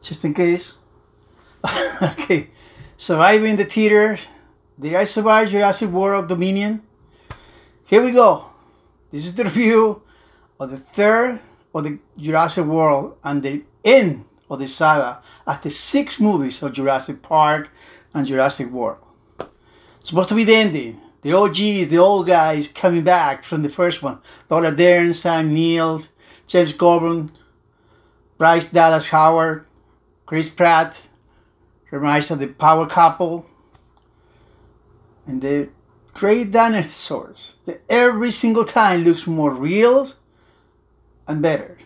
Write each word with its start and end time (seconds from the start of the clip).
just 0.00 0.24
in 0.24 0.34
case. 0.34 0.74
okay, 2.02 2.48
surviving 2.96 3.56
the 3.56 3.64
theater. 3.64 4.18
Did 4.78 4.94
I 4.94 5.04
survive 5.04 5.50
Jurassic 5.50 5.90
World 5.90 6.28
Dominion? 6.28 6.82
Here 7.84 8.02
we 8.02 8.12
go. 8.12 8.44
This 9.10 9.26
is 9.26 9.34
the 9.34 9.44
review 9.44 10.02
of 10.60 10.70
the 10.70 10.78
third 10.78 11.40
of 11.74 11.84
the 11.84 11.98
Jurassic 12.16 12.66
World 12.66 13.16
and 13.24 13.42
the 13.42 13.62
end 13.84 14.24
of 14.50 14.58
the 14.58 14.68
saga 14.68 15.22
after 15.46 15.70
six 15.70 16.20
movies 16.20 16.62
of 16.62 16.72
Jurassic 16.72 17.22
Park 17.22 17.70
and 18.14 18.26
Jurassic 18.26 18.70
World. 18.70 18.98
It's 19.98 20.10
supposed 20.10 20.28
to 20.30 20.34
be 20.34 20.44
the 20.44 20.54
ending. 20.54 21.00
The 21.22 21.32
OGs, 21.32 21.88
the 21.88 21.98
old 21.98 22.26
guys 22.26 22.68
coming 22.68 23.02
back 23.02 23.42
from 23.42 23.62
the 23.62 23.68
first 23.68 24.02
one. 24.02 24.20
Laura 24.48 24.70
Dern, 24.70 25.12
Sam 25.12 25.52
Neill, 25.52 26.02
James 26.46 26.72
Coburn, 26.72 27.32
Bryce 28.38 28.70
Dallas 28.70 29.08
Howard, 29.08 29.66
Chris 30.28 30.50
Pratt, 30.50 31.08
reminds 31.90 32.30
of 32.30 32.38
the 32.38 32.48
power 32.48 32.86
couple, 32.86 33.46
and 35.26 35.40
the 35.40 35.70
great 36.12 36.50
dinosaurs 36.50 37.56
that 37.64 37.80
every 37.88 38.30
single 38.30 38.66
time 38.66 39.04
looks 39.04 39.26
more 39.26 39.50
real 39.50 40.06
and 41.26 41.40
better. 41.40 41.78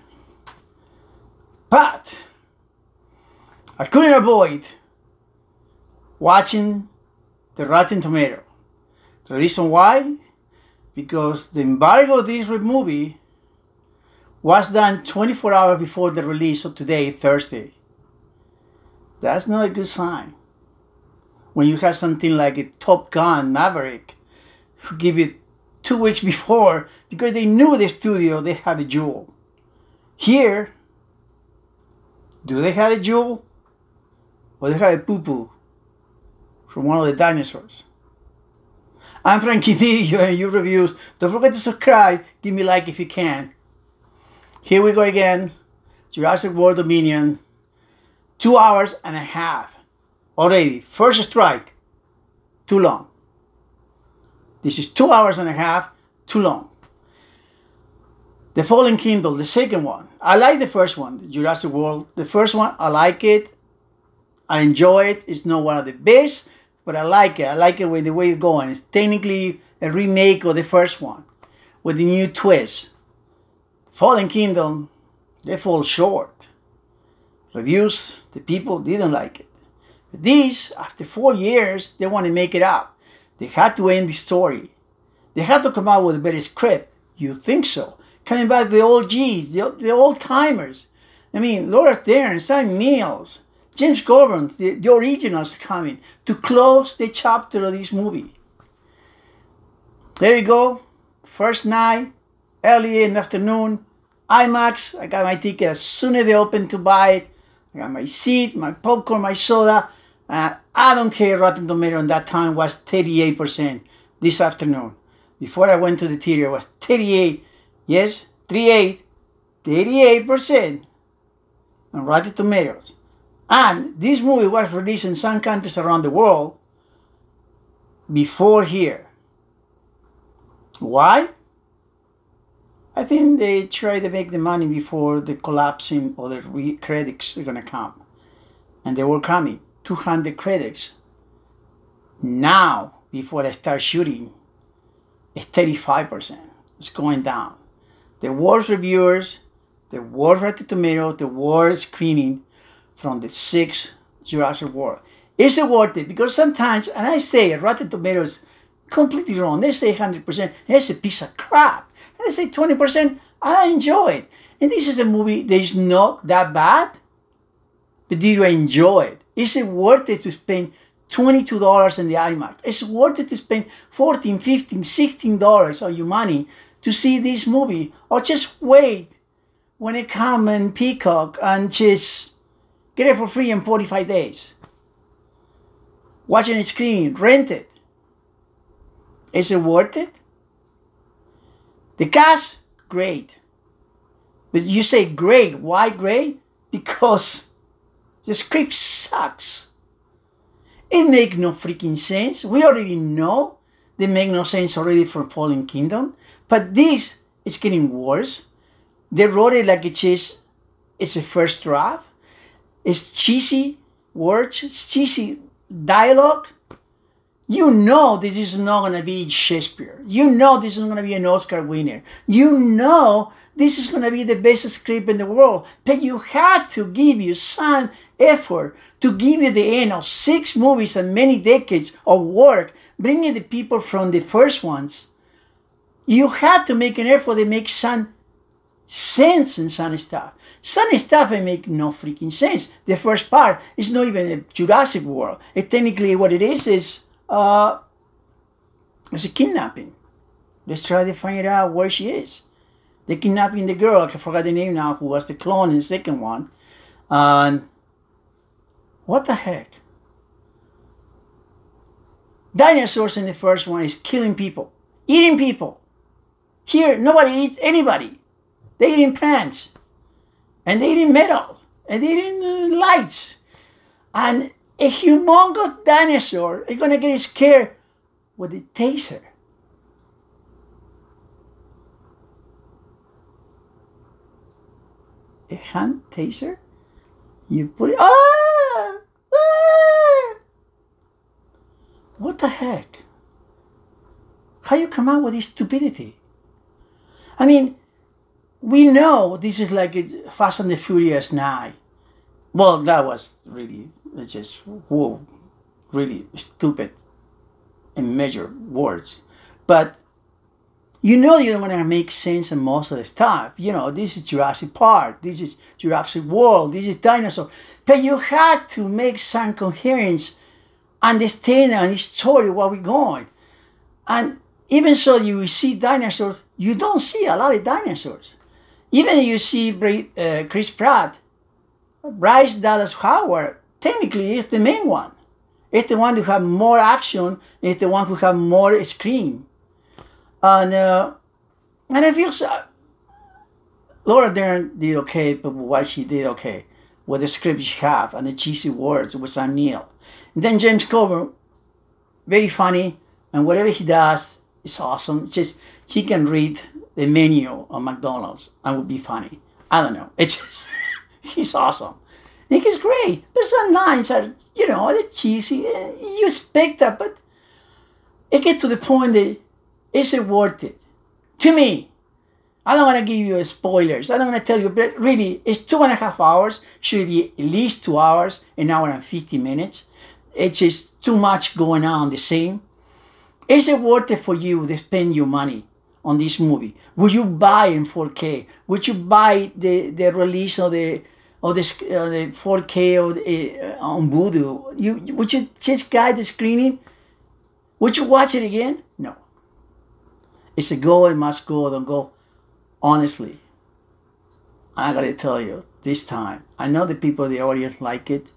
But 1.70 2.26
I 3.78 3.84
couldn't 3.84 4.20
avoid 4.20 4.66
watching 6.18 6.88
the 7.54 7.64
Rotten 7.64 8.00
Tomato. 8.00 8.42
The 9.26 9.36
reason 9.36 9.70
why? 9.70 10.16
Because 10.96 11.46
the 11.46 11.60
embargo 11.60 12.18
of 12.18 12.26
this 12.26 12.48
movie 12.48 13.20
was 14.42 14.72
done 14.72 15.04
24 15.04 15.52
hours 15.52 15.78
before 15.78 16.10
the 16.10 16.24
release 16.24 16.64
of 16.64 16.74
today, 16.74 17.12
Thursday. 17.12 17.74
That's 19.22 19.46
not 19.46 19.64
a 19.64 19.70
good 19.70 19.86
sign. 19.86 20.34
When 21.54 21.68
you 21.68 21.76
have 21.76 21.94
something 21.94 22.36
like 22.36 22.58
a 22.58 22.64
Top 22.64 23.12
Gun 23.12 23.52
Maverick, 23.52 24.16
who 24.82 24.96
give 24.96 25.16
it 25.16 25.36
two 25.82 25.96
weeks 25.96 26.20
before 26.32 26.88
because 27.08 27.32
they 27.32 27.46
knew 27.46 27.76
the 27.76 27.88
studio 27.88 28.40
they 28.40 28.54
had 28.54 28.80
a 28.80 28.84
jewel. 28.84 29.32
Here, 30.16 30.72
do 32.44 32.60
they 32.60 32.72
have 32.72 32.92
a 32.92 33.00
jewel? 33.00 33.44
Or 34.60 34.70
they 34.70 34.78
have 34.78 34.94
a 34.94 35.02
poo 35.02 35.20
poo 35.20 35.50
from 36.66 36.84
one 36.84 36.98
of 36.98 37.06
the 37.06 37.14
dinosaurs? 37.14 37.84
I'm 39.24 39.40
Frankie 39.40 39.74
D, 39.74 40.02
you 40.02 40.18
and 40.18 40.36
your 40.36 40.50
reviews. 40.50 40.94
Don't 41.20 41.30
forget 41.30 41.52
to 41.52 41.58
subscribe, 41.60 42.24
give 42.42 42.54
me 42.54 42.62
a 42.62 42.64
like 42.64 42.88
if 42.88 42.98
you 42.98 43.06
can. 43.06 43.52
Here 44.62 44.82
we 44.82 44.90
go 44.90 45.02
again. 45.02 45.52
Jurassic 46.10 46.52
World 46.52 46.76
Dominion. 46.76 47.38
Two 48.42 48.56
hours 48.56 48.96
and 49.04 49.14
a 49.14 49.20
half. 49.20 49.78
Already. 50.36 50.80
First 50.80 51.22
strike. 51.22 51.74
Too 52.66 52.80
long. 52.80 53.06
This 54.62 54.80
is 54.80 54.90
two 54.90 55.12
hours 55.12 55.38
and 55.38 55.48
a 55.48 55.52
half. 55.52 55.90
Too 56.26 56.40
long. 56.40 56.68
The 58.54 58.64
Fallen 58.64 58.96
Kingdom, 58.96 59.38
the 59.38 59.44
second 59.44 59.84
one. 59.84 60.08
I 60.20 60.34
like 60.34 60.58
the 60.58 60.66
first 60.66 60.98
one, 60.98 61.30
Jurassic 61.30 61.70
World. 61.70 62.08
The 62.16 62.24
first 62.24 62.56
one, 62.56 62.74
I 62.80 62.88
like 62.88 63.22
it. 63.22 63.52
I 64.48 64.62
enjoy 64.62 65.04
it. 65.04 65.24
It's 65.28 65.46
not 65.46 65.62
one 65.62 65.76
of 65.76 65.84
the 65.84 65.92
best, 65.92 66.50
but 66.84 66.96
I 66.96 67.02
like 67.02 67.38
it. 67.38 67.44
I 67.44 67.54
like 67.54 67.78
it 67.78 67.86
with 67.86 68.06
the 68.06 68.12
way 68.12 68.30
it's 68.30 68.40
going. 68.40 68.70
It's 68.70 68.80
technically 68.80 69.60
a 69.80 69.92
remake 69.92 70.44
of 70.44 70.56
the 70.56 70.64
first 70.64 71.00
one 71.00 71.22
with 71.84 71.96
the 71.96 72.04
new 72.04 72.26
twist. 72.26 72.90
Fallen 73.92 74.26
Kingdom, 74.26 74.90
they 75.44 75.56
fall 75.56 75.84
short. 75.84 76.31
Reviews, 77.54 78.22
the 78.32 78.40
people 78.40 78.78
didn't 78.78 79.12
like 79.12 79.40
it. 79.40 79.48
But 80.10 80.22
these, 80.22 80.72
after 80.72 81.04
four 81.04 81.34
years, 81.34 81.92
they 81.96 82.06
want 82.06 82.26
to 82.26 82.32
make 82.32 82.54
it 82.54 82.62
up. 82.62 82.96
They 83.38 83.46
had 83.46 83.76
to 83.76 83.88
end 83.88 84.08
the 84.08 84.14
story. 84.14 84.70
They 85.34 85.42
had 85.42 85.62
to 85.62 85.72
come 85.72 85.88
out 85.88 86.04
with 86.04 86.16
a 86.16 86.20
better 86.20 86.40
script. 86.40 86.90
You 87.16 87.34
think 87.34 87.66
so? 87.66 87.98
Coming 88.24 88.48
back 88.48 88.68
the 88.68 88.80
old 88.80 89.10
G's, 89.10 89.52
the, 89.52 89.74
the 89.78 89.90
old 89.90 90.20
timers. 90.20 90.88
I 91.34 91.40
mean, 91.40 91.70
Laura 91.70 92.00
Dern, 92.02 92.38
Sam 92.40 92.78
Neill's, 92.78 93.40
James 93.74 94.00
Coburn, 94.02 94.50
the, 94.58 94.74
the 94.74 94.92
originals 94.92 95.54
coming 95.54 95.98
to 96.26 96.34
close 96.34 96.96
the 96.96 97.08
chapter 97.08 97.64
of 97.64 97.72
this 97.72 97.92
movie. 97.92 98.34
There 100.20 100.36
you 100.36 100.42
go. 100.42 100.82
First 101.24 101.66
night, 101.66 102.12
early 102.62 103.02
in 103.02 103.14
the 103.14 103.20
afternoon, 103.20 103.84
IMAX. 104.28 104.98
I 104.98 105.06
got 105.06 105.24
my 105.24 105.36
ticket 105.36 105.68
as 105.68 105.80
soon 105.80 106.14
as 106.16 106.26
they 106.26 106.34
opened 106.34 106.70
to 106.70 106.78
buy 106.78 107.10
it. 107.12 107.28
I 107.74 107.78
got 107.78 107.90
my 107.90 108.04
seat, 108.04 108.54
my 108.54 108.72
popcorn, 108.72 109.22
my 109.22 109.32
soda. 109.32 109.88
Uh, 110.28 110.54
I 110.74 110.94
don't 110.94 111.10
care. 111.10 111.38
Rotten 111.38 111.66
Tomato 111.66 111.98
in 111.98 112.06
that 112.08 112.26
time 112.26 112.54
was 112.54 112.82
38% 112.82 113.80
this 114.20 114.40
afternoon. 114.40 114.94
Before 115.40 115.68
I 115.68 115.76
went 115.76 115.98
to 116.00 116.08
the 116.08 116.16
theater, 116.16 116.50
was 116.50 116.66
38. 116.80 117.44
Yes, 117.86 118.26
38, 118.48 119.04
38% 119.64 120.84
on 121.92 122.04
Rotten 122.04 122.32
Tomatoes. 122.32 122.94
And 123.50 123.98
this 123.98 124.20
movie 124.20 124.46
was 124.46 124.72
released 124.72 125.04
in 125.04 125.14
some 125.14 125.40
countries 125.40 125.76
around 125.76 126.02
the 126.02 126.10
world 126.10 126.58
before 128.10 128.64
here. 128.64 129.06
Why? 130.78 131.28
I 132.94 133.04
think 133.04 133.38
they 133.38 133.66
try 133.66 134.00
to 134.00 134.08
make 134.10 134.30
the 134.30 134.38
money 134.38 134.66
before 134.66 135.20
the 135.20 135.34
collapsing 135.34 136.14
or 136.16 136.28
the 136.28 136.42
re- 136.42 136.76
credits 136.76 137.38
are 137.38 137.42
gonna 137.42 137.62
come, 137.62 138.02
and 138.84 138.96
they 138.96 139.04
were 139.04 139.20
coming. 139.20 139.60
200 139.84 140.36
credits. 140.36 140.92
Now, 142.22 142.94
before 143.10 143.42
they 143.42 143.52
start 143.52 143.82
shooting, 143.82 144.32
it's 145.34 145.46
35%. 145.46 146.38
It's 146.78 146.90
going 146.90 147.22
down. 147.22 147.54
The 148.20 148.32
worst 148.32 148.68
reviewers, 148.68 149.40
the 149.90 150.02
worst 150.02 150.42
Rotten 150.42 150.66
Tomato, 150.66 151.12
the 151.12 151.26
worst 151.26 151.88
screening 151.88 152.42
from 152.94 153.20
the 153.20 153.30
sixth 153.30 153.94
Jurassic 154.22 154.68
World. 154.68 155.00
Is 155.38 155.58
it 155.58 155.68
worth 155.68 155.96
it? 155.96 156.08
Because 156.08 156.34
sometimes, 156.34 156.88
and 156.88 157.06
I 157.06 157.18
say 157.18 157.56
Rotten 157.56 157.88
Tomatoes 157.88 158.46
completely 158.90 159.38
wrong. 159.40 159.60
They 159.60 159.72
say 159.72 159.94
100%. 159.94 160.52
It's 160.68 160.90
a 160.90 160.94
piece 160.94 161.22
of 161.22 161.36
crap. 161.36 161.90
They 162.24 162.30
say 162.30 162.48
20%. 162.48 163.18
I 163.40 163.66
enjoy 163.66 164.12
it. 164.12 164.30
And 164.60 164.70
this 164.70 164.88
is 164.88 164.98
a 164.98 165.04
movie 165.04 165.42
that 165.42 165.58
is 165.58 165.76
not 165.76 166.26
that 166.26 166.52
bad. 166.52 166.92
But 168.08 168.20
do 168.20 168.28
you 168.28 168.44
enjoy 168.44 169.00
it? 169.02 169.22
Is 169.34 169.56
it 169.56 169.66
worth 169.66 170.08
it 170.08 170.20
to 170.20 170.32
spend 170.32 170.72
$22 171.08 171.98
in 171.98 172.08
the 172.08 172.14
IMAX? 172.14 172.56
Is 172.62 172.82
it 172.82 172.88
worth 172.88 173.18
it 173.18 173.28
to 173.28 173.36
spend 173.36 173.66
$14, 173.96 174.38
$15, 174.38 175.38
$16 175.40 175.86
of 175.86 175.96
your 175.96 176.06
money 176.06 176.46
to 176.82 176.92
see 176.92 177.18
this 177.18 177.46
movie? 177.46 177.92
Or 178.08 178.20
just 178.20 178.60
wait 178.62 179.10
when 179.78 179.96
it 179.96 180.08
comes 180.08 180.50
in 180.50 180.72
Peacock 180.72 181.38
and 181.42 181.72
just 181.72 182.34
get 182.94 183.06
it 183.06 183.16
for 183.16 183.26
free 183.26 183.50
in 183.50 183.62
45 183.62 184.06
days? 184.06 184.54
Watch 186.26 186.48
it 186.48 186.62
screen, 186.64 187.14
rent 187.14 187.50
it. 187.50 187.70
Is 189.32 189.50
it 189.50 189.60
worth 189.60 189.96
it? 189.96 190.20
The 192.02 192.08
cast, 192.08 192.62
great. 192.88 193.38
But 194.50 194.62
you 194.62 194.82
say 194.82 195.06
great. 195.06 195.60
Why 195.60 195.88
great? 195.88 196.40
Because 196.72 197.54
the 198.24 198.34
script 198.34 198.72
sucks. 198.72 199.70
It 200.90 201.04
make 201.04 201.38
no 201.38 201.52
freaking 201.52 201.96
sense. 201.96 202.44
We 202.44 202.64
already 202.64 202.96
know 202.96 203.58
they 203.98 204.08
make 204.08 204.30
no 204.30 204.42
sense 204.42 204.76
already 204.76 205.04
for 205.04 205.30
Fallen 205.30 205.64
Kingdom. 205.64 206.16
But 206.48 206.74
this 206.74 207.22
is 207.44 207.56
getting 207.56 207.92
worse. 207.92 208.48
They 209.12 209.28
wrote 209.28 209.52
it 209.52 209.66
like 209.66 209.84
it 209.84 210.02
is 210.02 210.40
it's 210.98 211.14
a 211.14 211.22
first 211.22 211.62
draft. 211.62 212.08
It's 212.84 213.12
cheesy 213.12 213.78
words, 214.12 214.58
cheesy 214.88 215.38
dialogue. 215.70 216.48
You 217.52 217.70
know 217.70 218.16
this 218.16 218.38
is 218.38 218.58
not 218.58 218.80
gonna 218.80 219.02
be 219.02 219.28
Shakespeare. 219.28 220.00
You 220.06 220.30
know 220.30 220.58
this 220.58 220.78
is 220.78 220.84
gonna 220.84 221.02
be 221.02 221.12
an 221.12 221.26
Oscar 221.26 221.62
winner. 221.62 222.02
You 222.26 222.58
know 222.58 223.30
this 223.54 223.76
is 223.76 223.88
gonna 223.88 224.10
be 224.10 224.24
the 224.24 224.40
best 224.40 224.66
script 224.70 225.10
in 225.10 225.18
the 225.18 225.26
world. 225.26 225.66
But 225.84 226.00
you 226.00 226.16
had 226.16 226.68
to 226.68 226.90
give 226.90 227.20
you 227.20 227.34
some 227.34 227.90
effort 228.18 228.74
to 229.00 229.14
give 229.14 229.42
you 229.42 229.50
the 229.50 229.82
end 229.82 229.92
of 229.92 230.06
six 230.06 230.56
movies 230.56 230.96
and 230.96 231.14
many 231.14 231.38
decades 231.38 231.94
of 232.06 232.22
work, 232.22 232.72
bringing 232.98 233.34
the 233.34 233.42
people 233.42 233.80
from 233.80 234.12
the 234.12 234.20
first 234.20 234.64
ones. 234.64 235.08
You 236.06 236.28
had 236.28 236.64
to 236.68 236.74
make 236.74 236.96
an 236.96 237.06
effort 237.06 237.34
to 237.34 237.44
make 237.44 237.68
some 237.68 238.14
sense 238.86 239.58
in 239.58 239.68
some 239.68 239.98
stuff. 239.98 240.32
Some 240.62 240.98
stuff 240.98 241.28
that 241.28 241.42
make 241.42 241.68
no 241.68 241.90
freaking 241.90 242.32
sense. 242.32 242.72
The 242.86 242.96
first 242.96 243.30
part 243.30 243.60
is 243.76 243.92
not 243.92 244.06
even 244.06 244.32
a 244.32 244.40
Jurassic 244.54 245.02
World. 245.02 245.38
It 245.54 245.68
technically 245.68 246.16
what 246.16 246.32
it 246.32 246.40
is 246.40 246.66
is 246.66 247.11
uh, 247.32 247.78
it's 249.12 249.24
a 249.24 249.28
kidnapping. 249.28 249.94
Let's 250.66 250.86
try 250.86 251.02
to 251.02 251.12
find 251.14 251.46
out 251.46 251.72
where 251.72 251.90
she 251.90 252.10
is. 252.10 252.42
They're 253.06 253.16
kidnapping 253.16 253.66
the 253.66 253.74
girl. 253.74 254.02
I 254.02 254.08
forgot 254.08 254.44
the 254.44 254.52
name 254.52 254.74
now, 254.74 254.94
who 254.94 255.06
was 255.06 255.26
the 255.26 255.34
clone 255.34 255.70
in 255.70 255.76
the 255.76 255.80
second 255.82 256.20
one. 256.20 256.50
And 257.10 257.68
What 259.06 259.24
the 259.24 259.34
heck? 259.34 259.68
Dinosaurs 262.54 263.16
in 263.16 263.26
the 263.26 263.34
first 263.34 263.66
one 263.66 263.82
is 263.82 263.94
killing 263.94 264.34
people, 264.34 264.72
eating 265.06 265.38
people. 265.38 265.80
Here, 266.64 266.96
nobody 266.98 267.32
eats 267.32 267.58
anybody. 267.60 268.20
They 268.78 268.92
eating 268.92 269.14
plants, 269.14 269.72
and 270.64 270.80
they 270.80 270.92
eating 270.92 271.12
metal, 271.12 271.58
and 271.88 272.02
they 272.02 272.12
eating 272.12 272.42
uh, 272.42 272.76
lights. 272.76 273.38
And 274.14 274.52
a 274.82 274.90
humongous 274.90 275.84
dinosaur 275.84 276.62
is 276.62 276.76
gonna 276.76 276.98
get 276.98 277.20
scared 277.20 277.70
with 278.36 278.52
a 278.52 278.64
taser. 278.74 279.22
A 285.50 285.54
hand 285.54 286.02
taser? 286.10 286.56
You 287.48 287.68
put 287.68 287.90
it. 287.90 287.96
Ah! 288.00 288.98
ah! 289.32 290.34
What 292.18 292.38
the 292.38 292.48
heck? 292.48 293.04
How 294.62 294.74
you 294.74 294.88
come 294.88 295.08
out 295.08 295.22
with 295.22 295.34
this 295.34 295.46
stupidity? 295.46 296.16
I 297.38 297.46
mean, 297.46 297.76
we 298.60 298.86
know 298.86 299.36
this 299.36 299.60
is 299.60 299.70
like 299.70 299.94
Fast 300.32 300.58
and 300.58 300.70
the 300.70 300.76
Furious 300.76 301.32
9. 301.32 301.74
Well, 302.52 302.82
that 302.82 303.04
was 303.04 303.38
really 303.44 303.90
just, 304.26 304.58
whoa, 304.88 305.26
really 305.92 306.26
stupid 306.34 306.92
and 307.96 308.16
measured 308.16 308.70
words. 308.70 309.22
But 309.66 309.96
you 311.00 311.16
know 311.16 311.38
you're 311.38 311.58
gonna 311.58 311.84
make 311.84 312.10
sense 312.10 312.52
of 312.52 312.58
most 312.58 312.92
of 312.92 312.98
the 312.98 313.04
stuff. 313.04 313.52
You 313.56 313.72
know, 313.72 313.90
this 313.90 314.16
is 314.16 314.22
Jurassic 314.22 314.72
Park, 314.72 315.20
this 315.20 315.40
is 315.40 315.56
Jurassic 315.76 316.24
World, 316.24 316.72
this 316.72 316.86
is 316.86 316.96
dinosaur. 316.96 317.50
But 317.84 318.02
you 318.02 318.16
had 318.16 318.68
to 318.70 318.88
make 318.88 319.18
some 319.18 319.54
coherence, 319.54 320.38
understand 321.02 321.72
and 321.72 321.98
story 321.98 322.50
where 322.50 322.68
we're 322.68 322.76
going. 322.76 323.26
And 324.06 324.38
even 324.68 324.94
so 324.94 325.16
you 325.16 325.46
see 325.48 325.74
dinosaurs, 325.74 326.44
you 326.56 326.74
don't 326.76 327.00
see 327.00 327.26
a 327.26 327.36
lot 327.36 327.54
of 327.54 327.64
dinosaurs. 327.64 328.36
Even 328.92 329.18
you 329.20 329.38
see 329.38 329.70
uh, 330.16 330.44
Chris 330.48 330.70
Pratt, 330.70 331.18
Bryce 332.04 332.56
Dallas 332.56 332.92
Howard, 332.94 333.56
technically 333.82 334.38
is 334.38 334.46
the 334.46 334.58
main 334.58 334.86
one. 334.86 335.12
It's 335.70 335.88
the 335.88 335.98
one 335.98 336.16
who 336.16 336.22
have 336.22 336.42
more 336.42 336.78
action. 336.78 337.40
It's 337.60 337.80
the 337.80 337.88
one 337.88 338.06
who 338.06 338.14
have 338.16 338.36
more 338.36 338.82
screen. 338.84 339.46
And 340.42 340.72
uh, 340.72 341.14
and 341.90 342.04
I 342.04 342.12
feel 342.12 342.32
so. 342.32 342.64
Laura 344.04 344.32
Dern 344.32 344.78
did 344.78 344.96
okay, 344.96 345.34
but 345.34 345.54
why 345.54 345.84
she 345.84 346.04
did 346.04 346.26
okay 346.26 346.64
with 347.06 347.20
the 347.20 347.28
script 347.28 347.60
she 347.60 347.78
have 347.80 348.14
and 348.14 348.26
the 348.26 348.32
cheesy 348.32 348.70
words 348.70 349.14
with 349.14 349.30
Sam 349.30 349.54
Neill. 349.54 349.88
And 350.34 350.42
then 350.42 350.58
James 350.58 350.84
Coburn, 350.84 351.32
very 352.26 352.48
funny, 352.48 352.98
and 353.32 353.46
whatever 353.46 353.68
he 353.68 353.84
does 353.84 354.40
is 354.64 354.80
awesome. 354.80 355.24
It's 355.24 355.34
just 355.34 355.60
she 355.86 356.02
can 356.02 356.26
read 356.26 356.60
the 356.94 357.06
menu 357.06 357.66
of 357.70 357.82
McDonald's 357.82 358.50
and 358.64 358.76
would 358.76 358.88
be 358.88 358.98
funny. 358.98 359.40
I 359.70 359.82
don't 359.82 359.94
know. 359.94 360.10
It's 360.16 360.36
just 360.40 360.68
he's 361.22 361.54
awesome. 361.54 361.94
Nick 362.52 362.66
is 362.66 362.76
great, 362.76 363.24
but 363.32 363.44
some 363.44 363.72
lines 363.72 364.10
are, 364.10 364.30
you 364.54 364.68
know, 364.68 364.88
they're 364.88 365.04
cheesy. 365.04 365.66
Eh, 365.66 365.92
you 366.02 366.26
expect 366.26 366.80
that, 366.80 366.98
but 366.98 367.16
it 368.30 368.42
gets 368.42 368.60
to 368.60 368.68
the 368.68 368.76
point 368.76 369.14
that 369.14 369.38
is 369.94 370.12
it 370.12 370.26
worth 370.26 370.62
it? 370.62 370.78
To 371.38 371.56
me, 371.56 371.90
I 372.66 372.76
don't 372.76 372.84
want 372.84 372.98
to 372.98 373.10
give 373.10 373.26
you 373.26 373.42
spoilers. 373.44 374.10
I 374.10 374.18
don't 374.18 374.30
want 374.30 374.38
to 374.38 374.46
tell 374.46 374.60
you, 374.60 374.68
but 374.68 374.98
really, 375.00 375.40
it's 375.46 375.64
two 375.64 375.82
and 375.82 375.92
a 375.92 375.94
half 375.94 376.20
hours. 376.20 376.60
Should 376.82 377.08
be 377.08 377.32
at 377.38 377.46
least 377.46 377.86
two 377.86 377.98
hours, 377.98 378.44
an 378.58 378.68
hour 378.68 378.90
and 378.90 379.02
50 379.02 379.38
minutes. 379.38 379.88
It's 380.34 380.58
just 380.58 381.00
too 381.00 381.16
much 381.16 381.56
going 381.56 381.86
on 381.86 382.10
the 382.10 382.18
same. 382.18 382.60
Is 383.48 383.66
it 383.66 383.80
worth 383.80 384.10
it 384.10 384.18
for 384.18 384.34
you 384.34 384.66
to 384.66 384.76
spend 384.76 385.16
your 385.16 385.26
money 385.26 385.64
on 386.04 386.18
this 386.18 386.38
movie? 386.38 386.76
Would 386.96 387.14
you 387.14 387.24
buy 387.24 387.68
in 387.68 387.86
4K? 387.86 388.44
Would 388.66 388.86
you 388.88 388.92
buy 388.92 389.52
the, 389.56 389.88
the 389.88 390.12
release 390.12 390.58
of 390.58 390.72
the 390.72 391.00
or 391.42 391.52
the, 391.52 391.60
uh, 391.60 392.08
the 392.08 392.28
4K 392.28 393.04
or 393.04 393.12
the, 393.12 393.60
uh, 393.60 393.78
on 393.80 394.10
Vudu, 394.10 394.74
you 394.80 395.14
would 395.14 395.32
you 395.32 395.48
just 395.60 395.90
guide 395.90 396.16
the 396.16 396.24
screening? 396.24 396.78
Would 397.80 397.96
you 397.96 398.04
watch 398.04 398.34
it 398.34 398.44
again? 398.44 398.82
No. 398.96 399.16
It's 400.56 400.70
a 400.70 400.76
go 400.76 401.06
and 401.06 401.18
must 401.18 401.46
go, 401.46 401.68
don't 401.68 401.84
go. 401.84 402.12
Honestly, 402.80 403.38
I 404.76 404.92
gotta 404.92 405.12
tell 405.14 405.40
you, 405.40 405.64
this 405.82 406.06
time, 406.06 406.44
I 406.58 406.68
know 406.68 406.86
the 406.86 406.94
people 406.94 407.28
the 407.28 407.40
audience 407.40 407.80
like 407.80 408.08
it 408.08 408.30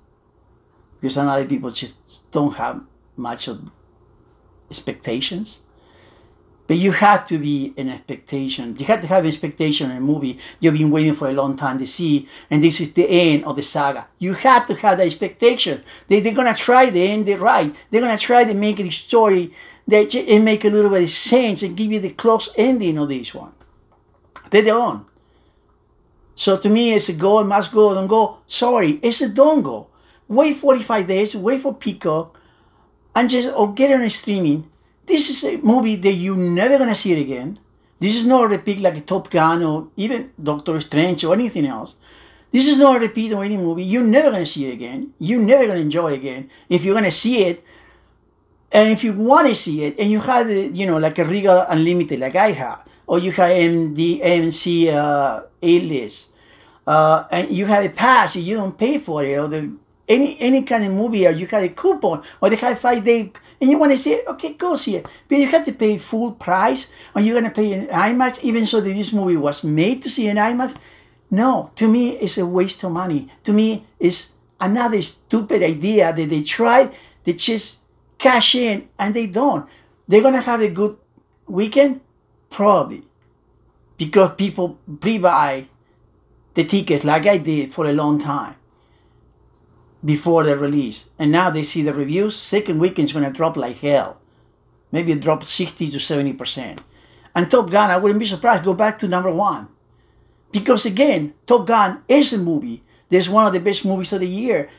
because 1.00 1.16
some 1.16 1.28
other 1.28 1.46
people 1.46 1.70
just 1.70 2.32
don't 2.32 2.56
have 2.56 2.82
much 3.16 3.48
of 3.48 3.70
expectations. 4.70 5.62
But 6.68 6.78
you 6.78 6.94
have 6.94 7.26
to 7.26 7.38
be 7.38 7.74
an 7.78 7.90
expectation. 7.90 8.76
You 8.78 8.86
have 8.86 9.02
to 9.02 9.08
have 9.08 9.26
expectation 9.26 9.92
in 9.92 9.98
a 9.98 10.02
movie 10.02 10.40
you've 10.60 10.74
been 10.74 10.90
waiting 10.90 11.14
for 11.14 11.28
a 11.28 11.34
long 11.34 11.56
time 11.56 11.78
to 11.78 11.86
see, 11.86 12.28
and 12.50 12.64
this 12.64 12.82
is 12.82 12.94
the 12.94 13.08
end 13.08 13.46
of 13.46 13.56
the 13.56 13.62
saga. 13.62 14.08
You 14.18 14.34
have 14.34 14.66
to 14.68 14.76
have 14.76 14.98
that 14.98 15.06
expectation. 15.06 15.84
They, 16.08 16.22
they're 16.22 16.34
gonna 16.34 16.56
try 16.56 16.90
to 16.90 17.00
end 17.00 17.28
it 17.28 17.40
right. 17.40 17.74
They're 17.92 18.02
gonna 18.02 18.18
try 18.18 18.46
to 18.46 18.54
make 18.54 18.80
a 18.80 18.90
story 18.90 19.54
that 19.88 20.14
make 20.42 20.66
a 20.66 20.70
little 20.70 20.90
bit 20.90 21.04
of 21.04 21.10
sense 21.10 21.62
and 21.62 21.78
give 21.78 21.92
you 21.92 22.00
the 22.00 22.10
close 22.10 22.50
ending 22.58 22.98
of 22.98 23.10
this 23.10 23.34
one. 23.34 23.52
They 24.50 24.64
don't. 24.64 25.06
So 26.34 26.58
to 26.58 26.70
me, 26.70 26.94
it's 26.94 27.10
a 27.10 27.14
go, 27.14 27.40
it 27.40 27.46
must 27.46 27.72
go, 27.72 27.94
don't 27.94 28.08
go. 28.08 28.40
Sorry, 28.48 29.00
it's 29.02 29.22
a 29.22 29.30
don't 29.30 29.62
go. 29.62 29.88
Wait 30.28 30.58
45 30.58 31.08
days, 31.08 31.36
wait 31.36 31.62
for 31.62 31.74
Peacock, 31.74 32.40
and 33.16 33.30
just 33.30 33.50
or 33.50 33.74
get 33.74 33.92
on 33.92 34.10
streaming 34.10 34.70
this 35.06 35.30
is 35.30 35.44
a 35.44 35.58
movie 35.58 35.96
that 35.98 36.14
you're 36.14 36.38
never 36.38 36.78
gonna 36.78 36.96
see 36.96 37.14
it 37.14 37.22
again. 37.22 37.60
This 38.00 38.16
is 38.16 38.26
not 38.26 38.46
a 38.46 38.48
repeat 38.48 38.82
like 38.82 39.06
Top 39.06 39.30
Gun 39.30 39.64
or 39.64 39.90
even 39.96 40.32
Doctor 40.42 40.80
Strange 40.82 41.24
or 41.24 41.34
anything 41.34 41.66
else. 41.66 41.96
This 42.52 42.68
is 42.68 42.80
not 42.80 42.98
a 42.98 43.00
repeat 43.00 43.32
of 43.32 43.42
any 43.42 43.58
movie. 43.58 43.84
You're 43.84 44.04
never 44.04 44.32
gonna 44.32 44.46
see 44.46 44.68
it 44.68 44.74
again. 44.74 45.14
You're 45.20 45.42
never 45.42 45.68
gonna 45.68 45.80
enjoy 45.80 46.14
it 46.14 46.16
again. 46.16 46.50
If 46.70 46.84
you're 46.84 46.96
gonna 46.96 47.12
see 47.12 47.44
it, 47.46 47.64
and 48.72 48.92
if 48.92 49.04
you 49.04 49.14
want 49.14 49.48
to 49.48 49.56
see 49.56 49.84
it, 49.86 49.98
and 50.00 50.12
you 50.12 50.20
have 50.20 50.50
you 50.50 50.86
know 50.86 50.98
like 50.98 51.18
a 51.18 51.26
Regal 51.26 51.66
Unlimited 51.70 52.20
like 52.20 52.36
I 52.36 52.52
have, 52.52 52.86
or 53.08 53.20
you 53.20 53.32
have 53.32 53.50
MD 53.50 54.22
AMC 54.22 54.94
uh, 54.94 55.44
A 55.62 55.80
list, 55.82 56.34
uh, 56.86 57.24
and 57.32 57.50
you 57.52 57.66
have 57.68 57.86
a 57.86 57.90
pass, 57.90 58.36
you 58.36 58.56
don't 58.56 58.78
pay 58.78 58.98
for 58.98 59.24
it, 59.24 59.38
or 59.38 59.48
the 59.48 59.72
any 60.10 60.38
any 60.42 60.64
kind 60.64 60.84
of 60.84 60.92
movie, 60.92 61.26
or 61.26 61.32
you 61.32 61.48
have 61.48 61.64
a 61.64 61.70
coupon, 61.70 62.24
or 62.42 62.50
they 62.50 62.58
have 62.58 62.78
five 62.78 63.04
day 63.06 63.32
and 63.60 63.70
you 63.70 63.78
want 63.78 63.92
to 63.92 63.98
say, 63.98 64.24
okay, 64.26 64.54
go 64.54 64.76
see 64.76 64.98
it. 64.98 65.08
But 65.28 65.38
you 65.38 65.48
have 65.48 65.66
to 65.66 65.72
pay 65.72 65.98
full 65.98 66.34
price, 66.34 66.92
and 67.14 67.26
you're 67.26 67.40
gonna 67.40 67.54
pay 67.54 67.74
an 67.74 67.88
IMAX, 67.88 68.44
even 68.44 68.66
so 68.66 68.82
that 68.82 68.94
this 68.94 69.14
movie 69.14 69.38
was 69.38 69.64
made 69.64 70.02
to 70.04 70.10
see 70.10 70.28
an 70.28 70.38
IMAX. 70.38 70.78
No, 71.32 71.72
to 71.76 71.88
me, 71.88 72.18
it's 72.18 72.38
a 72.38 72.46
waste 72.46 72.84
of 72.84 72.92
money. 72.92 73.30
To 73.44 73.54
me, 73.54 73.86
it's 74.00 74.34
another 74.60 75.02
stupid 75.02 75.64
idea 75.64 76.14
that 76.14 76.30
they 76.30 76.42
try 76.42 76.92
to 77.26 77.34
just 77.34 77.80
cash 78.18 78.56
in, 78.56 78.88
and 79.00 79.14
they 79.14 79.28
don't. 79.28 79.68
They're 80.08 80.22
gonna 80.22 80.42
have 80.42 80.62
a 80.62 80.70
good 80.70 80.98
weekend, 81.48 82.02
probably, 82.50 83.04
because 83.98 84.36
people 84.36 84.78
pre-buy 85.00 85.68
the 86.54 86.64
tickets 86.64 87.04
like 87.04 87.26
I 87.26 87.38
did 87.38 87.74
for 87.74 87.86
a 87.86 87.94
long 87.94 88.20
time 88.20 88.56
before 90.06 90.44
the 90.44 90.56
release. 90.56 91.10
And 91.18 91.32
now 91.32 91.50
they 91.50 91.64
see 91.64 91.82
the 91.82 91.94
reviews. 91.94 92.36
Second 92.36 92.80
weekend 92.80 93.08
is 93.08 93.14
going 93.14 93.26
to 93.26 93.32
drop 93.32 93.58
like 93.58 93.80
hell. 93.80 94.18
Maybe 94.92 95.12
it 95.12 95.20
dropped 95.20 95.48
60 95.48 95.88
to 95.88 95.98
70%. 95.98 96.80
And 97.34 97.52
Top 97.52 97.70
Gun, 97.70 97.90
I 97.92 97.98
wouldn't 97.98 98.20
be 98.20 98.26
surprised, 98.26 98.64
go 98.64 98.74
back 98.74 98.98
to 99.00 99.08
number 99.08 99.32
one. 99.32 99.68
Because 100.52 100.86
again, 100.86 101.34
Top 101.46 101.68
Gun 101.68 102.04
is 102.08 102.32
a 102.32 102.38
movie. 102.38 102.84
There's 103.10 103.30
one 103.30 103.48
of 103.48 103.54
the 103.54 103.60
best 103.60 103.84
movies 103.84 104.14
of 104.14 104.22
the 104.22 104.28
year. 104.28 104.70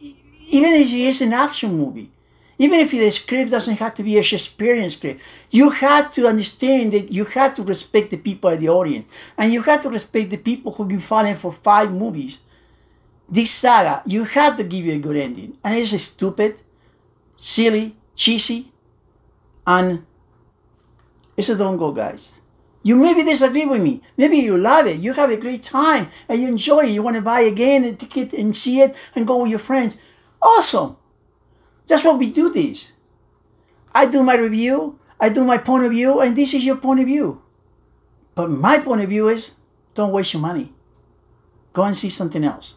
Even 0.00 0.74
if 0.74 0.92
it 0.92 1.00
is 1.00 1.22
an 1.22 1.32
action 1.32 1.76
movie. 1.76 2.10
Even 2.60 2.80
if 2.80 2.90
the 2.90 3.10
script 3.10 3.52
doesn't 3.52 3.78
have 3.78 3.94
to 3.94 4.02
be 4.02 4.18
a 4.18 4.22
Shakespearean 4.22 4.90
script, 4.90 5.20
you 5.50 5.70
have 5.70 6.10
to 6.12 6.26
understand 6.26 6.92
that 6.92 7.12
you 7.12 7.24
have 7.24 7.54
to 7.54 7.62
respect 7.62 8.10
the 8.10 8.16
people 8.16 8.50
at 8.50 8.60
the 8.60 8.68
audience. 8.68 9.06
And 9.36 9.52
you 9.52 9.62
have 9.62 9.82
to 9.82 9.90
respect 9.90 10.30
the 10.30 10.36
people 10.36 10.72
who've 10.72 10.88
been 10.88 11.00
following 11.00 11.36
for 11.36 11.52
five 11.52 11.92
movies 11.92 12.40
this 13.28 13.50
saga, 13.50 14.02
you 14.06 14.24
have 14.24 14.56
to 14.56 14.64
give 14.64 14.86
you 14.86 14.94
a 14.94 14.98
good 14.98 15.16
ending. 15.16 15.56
And 15.62 15.76
it's 15.76 16.00
stupid, 16.02 16.62
silly, 17.36 17.96
cheesy, 18.14 18.72
and 19.66 20.06
it's 21.36 21.48
a 21.50 21.56
don't 21.56 21.76
go, 21.76 21.92
guys. 21.92 22.40
You 22.82 22.96
maybe 22.96 23.22
disagree 23.22 23.66
with 23.66 23.82
me. 23.82 24.02
Maybe 24.16 24.38
you 24.38 24.56
love 24.56 24.86
it. 24.86 24.98
You 24.98 25.12
have 25.12 25.30
a 25.30 25.36
great 25.36 25.62
time 25.62 26.08
and 26.28 26.40
you 26.40 26.48
enjoy 26.48 26.84
it. 26.86 26.90
You 26.90 27.02
want 27.02 27.16
to 27.16 27.22
buy 27.22 27.40
again 27.40 27.84
a 27.84 27.92
ticket 27.92 28.32
and 28.32 28.56
see 28.56 28.80
it 28.80 28.96
and 29.14 29.26
go 29.26 29.42
with 29.42 29.50
your 29.50 29.58
friends. 29.58 30.00
Awesome. 30.40 30.96
That's 31.86 32.04
what 32.04 32.18
we 32.18 32.30
do 32.30 32.50
this. 32.50 32.92
I 33.94 34.06
do 34.06 34.22
my 34.22 34.36
review, 34.36 34.98
I 35.20 35.28
do 35.28 35.44
my 35.44 35.58
point 35.58 35.84
of 35.84 35.90
view, 35.90 36.20
and 36.20 36.36
this 36.36 36.54
is 36.54 36.64
your 36.64 36.76
point 36.76 37.00
of 37.00 37.06
view. 37.06 37.42
But 38.34 38.50
my 38.50 38.78
point 38.78 39.02
of 39.02 39.08
view 39.08 39.28
is 39.28 39.52
don't 39.94 40.12
waste 40.12 40.32
your 40.32 40.42
money. 40.42 40.72
Go 41.72 41.82
and 41.82 41.96
see 41.96 42.10
something 42.10 42.44
else 42.44 42.76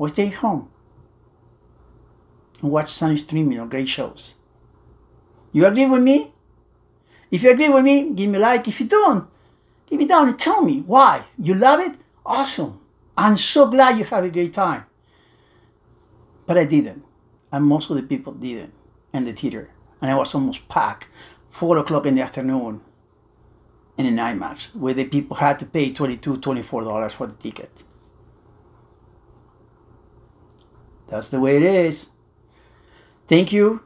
or 0.00 0.08
stay 0.08 0.28
home. 0.30 0.66
and 2.62 2.70
watch 2.70 2.90
some 2.90 3.16
streaming 3.18 3.60
or 3.60 3.66
great 3.66 3.88
shows. 3.88 4.34
You 5.52 5.66
agree 5.66 5.86
with 5.86 6.02
me? 6.02 6.32
If 7.30 7.42
you 7.42 7.50
agree 7.50 7.68
with 7.68 7.84
me, 7.84 8.10
give 8.10 8.30
me 8.30 8.38
a 8.38 8.40
like. 8.40 8.66
If 8.66 8.80
you 8.80 8.86
don't, 8.86 9.28
give 9.86 9.98
me 9.98 10.06
down 10.06 10.28
and 10.28 10.38
tell 10.38 10.62
me 10.62 10.80
why. 10.86 11.24
You 11.38 11.54
love 11.54 11.80
it? 11.80 11.96
Awesome. 12.24 12.80
I'm 13.16 13.36
so 13.36 13.70
glad 13.70 13.98
you 13.98 14.04
have 14.04 14.24
a 14.24 14.30
great 14.30 14.54
time. 14.54 14.84
But 16.46 16.56
I 16.56 16.64
didn't. 16.64 17.04
And 17.52 17.66
most 17.66 17.90
of 17.90 17.96
the 17.96 18.02
people 18.02 18.32
didn't 18.32 18.72
in 19.12 19.24
the 19.26 19.32
theater. 19.32 19.70
And 20.00 20.10
I 20.10 20.14
was 20.16 20.34
almost 20.34 20.66
packed. 20.68 21.08
Four 21.50 21.76
o'clock 21.76 22.06
in 22.06 22.14
the 22.14 22.22
afternoon 22.22 22.80
in 23.98 24.06
an 24.06 24.16
IMAX 24.16 24.74
where 24.74 24.94
the 24.94 25.04
people 25.04 25.36
had 25.36 25.58
to 25.58 25.66
pay 25.66 25.92
$22, 25.92 26.38
$24 26.38 27.12
for 27.12 27.26
the 27.26 27.34
ticket. 27.34 27.84
That's 31.10 31.28
the 31.28 31.40
way 31.40 31.56
it 31.56 31.62
is. 31.62 32.10
Thank 33.26 33.52
you. 33.52 33.82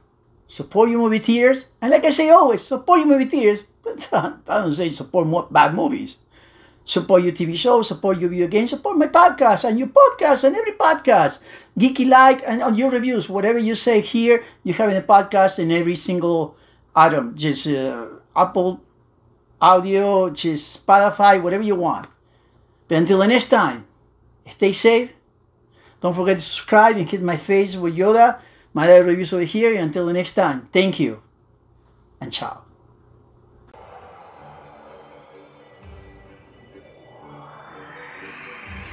Support 0.47 0.91
your 0.91 1.01
movie 1.01 1.19
theaters. 1.19 1.71
And 1.81 1.91
like 1.91 2.05
I 2.05 2.11
say 2.11 2.29
always, 2.31 2.63
support 2.63 3.01
your 3.01 3.09
movie 3.09 3.25
theaters. 3.25 3.65
But 3.83 4.09
I 4.13 4.61
don't 4.61 4.73
say 4.73 4.89
support 4.91 5.27
more 5.27 5.49
bad 5.51 5.75
movies. 5.75 6.19
Support 6.85 7.23
your 7.23 7.33
TV 7.33 7.57
shows, 7.57 7.89
support 7.89 8.19
your 8.21 8.29
video 8.29 8.47
games, 8.47 8.69
support 8.69 8.99
my 8.99 9.07
podcast 9.07 9.65
and 9.65 9.79
your 9.79 9.89
podcast 9.89 10.45
and 10.45 10.55
every 10.55 10.73
podcast. 10.73 11.41
Geeky 11.79 12.07
like 12.07 12.43
and 12.47 12.63
on 12.63 12.75
your 12.75 12.91
reviews, 12.91 13.27
whatever 13.27 13.59
you 13.59 13.75
say 13.75 14.03
here, 14.03 14.45
you 14.63 14.75
have 14.75 14.91
in 14.91 14.95
the 14.95 15.03
podcast 15.03 15.59
in 15.59 15.73
every 15.73 15.97
single 15.97 16.57
item. 16.95 17.35
Just 17.35 17.67
uh, 17.69 18.07
Apple 18.37 18.83
audio, 19.63 20.29
just 20.29 20.87
Spotify, 20.87 21.43
whatever 21.43 21.63
you 21.65 21.75
want. 21.75 22.07
But 22.87 22.99
until 22.99 23.19
the 23.19 23.29
next 23.29 23.49
time, 23.49 23.87
stay 24.47 24.73
safe. 24.73 25.15
Don't 26.05 26.13
forget 26.13 26.37
to 26.37 26.43
subscribe 26.43 26.99
and 26.99 27.09
hit 27.09 27.23
my 27.23 27.39
face 27.39 27.77
with 27.77 27.97
Yoda. 27.97 28.39
My 28.75 28.85
other 28.85 29.07
reviews 29.07 29.33
over 29.33 29.45
here. 29.45 29.75
Until 29.75 30.05
the 30.05 30.13
next 30.13 30.35
time, 30.35 30.67
thank 30.71 31.01
you 31.01 31.23
and 32.21 32.31
ciao. 32.31 32.61